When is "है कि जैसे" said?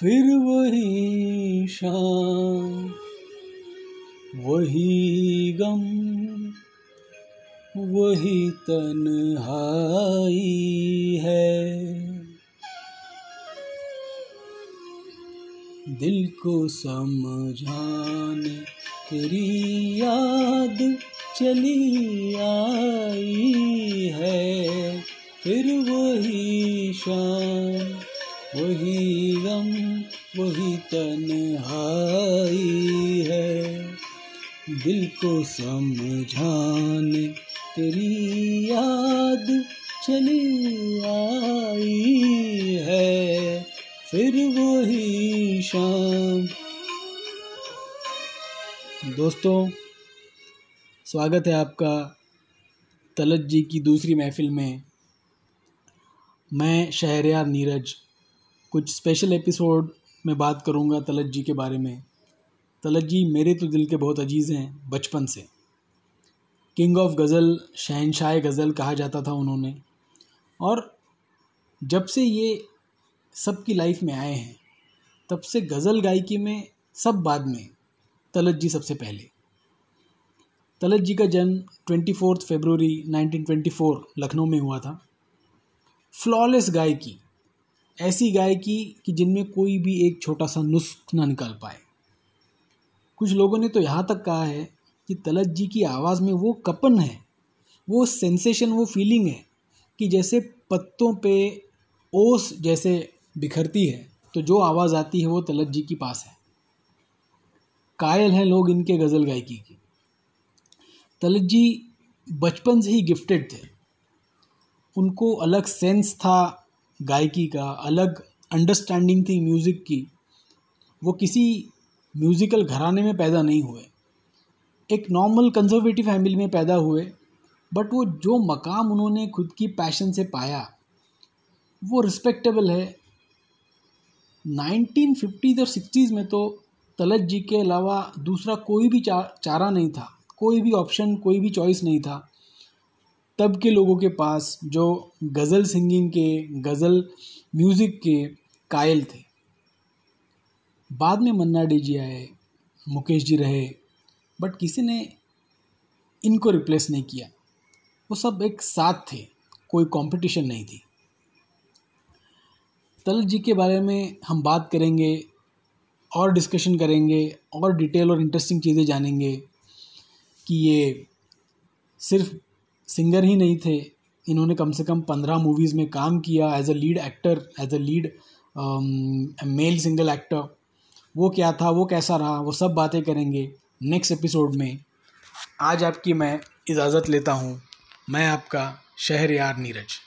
99.26-100.40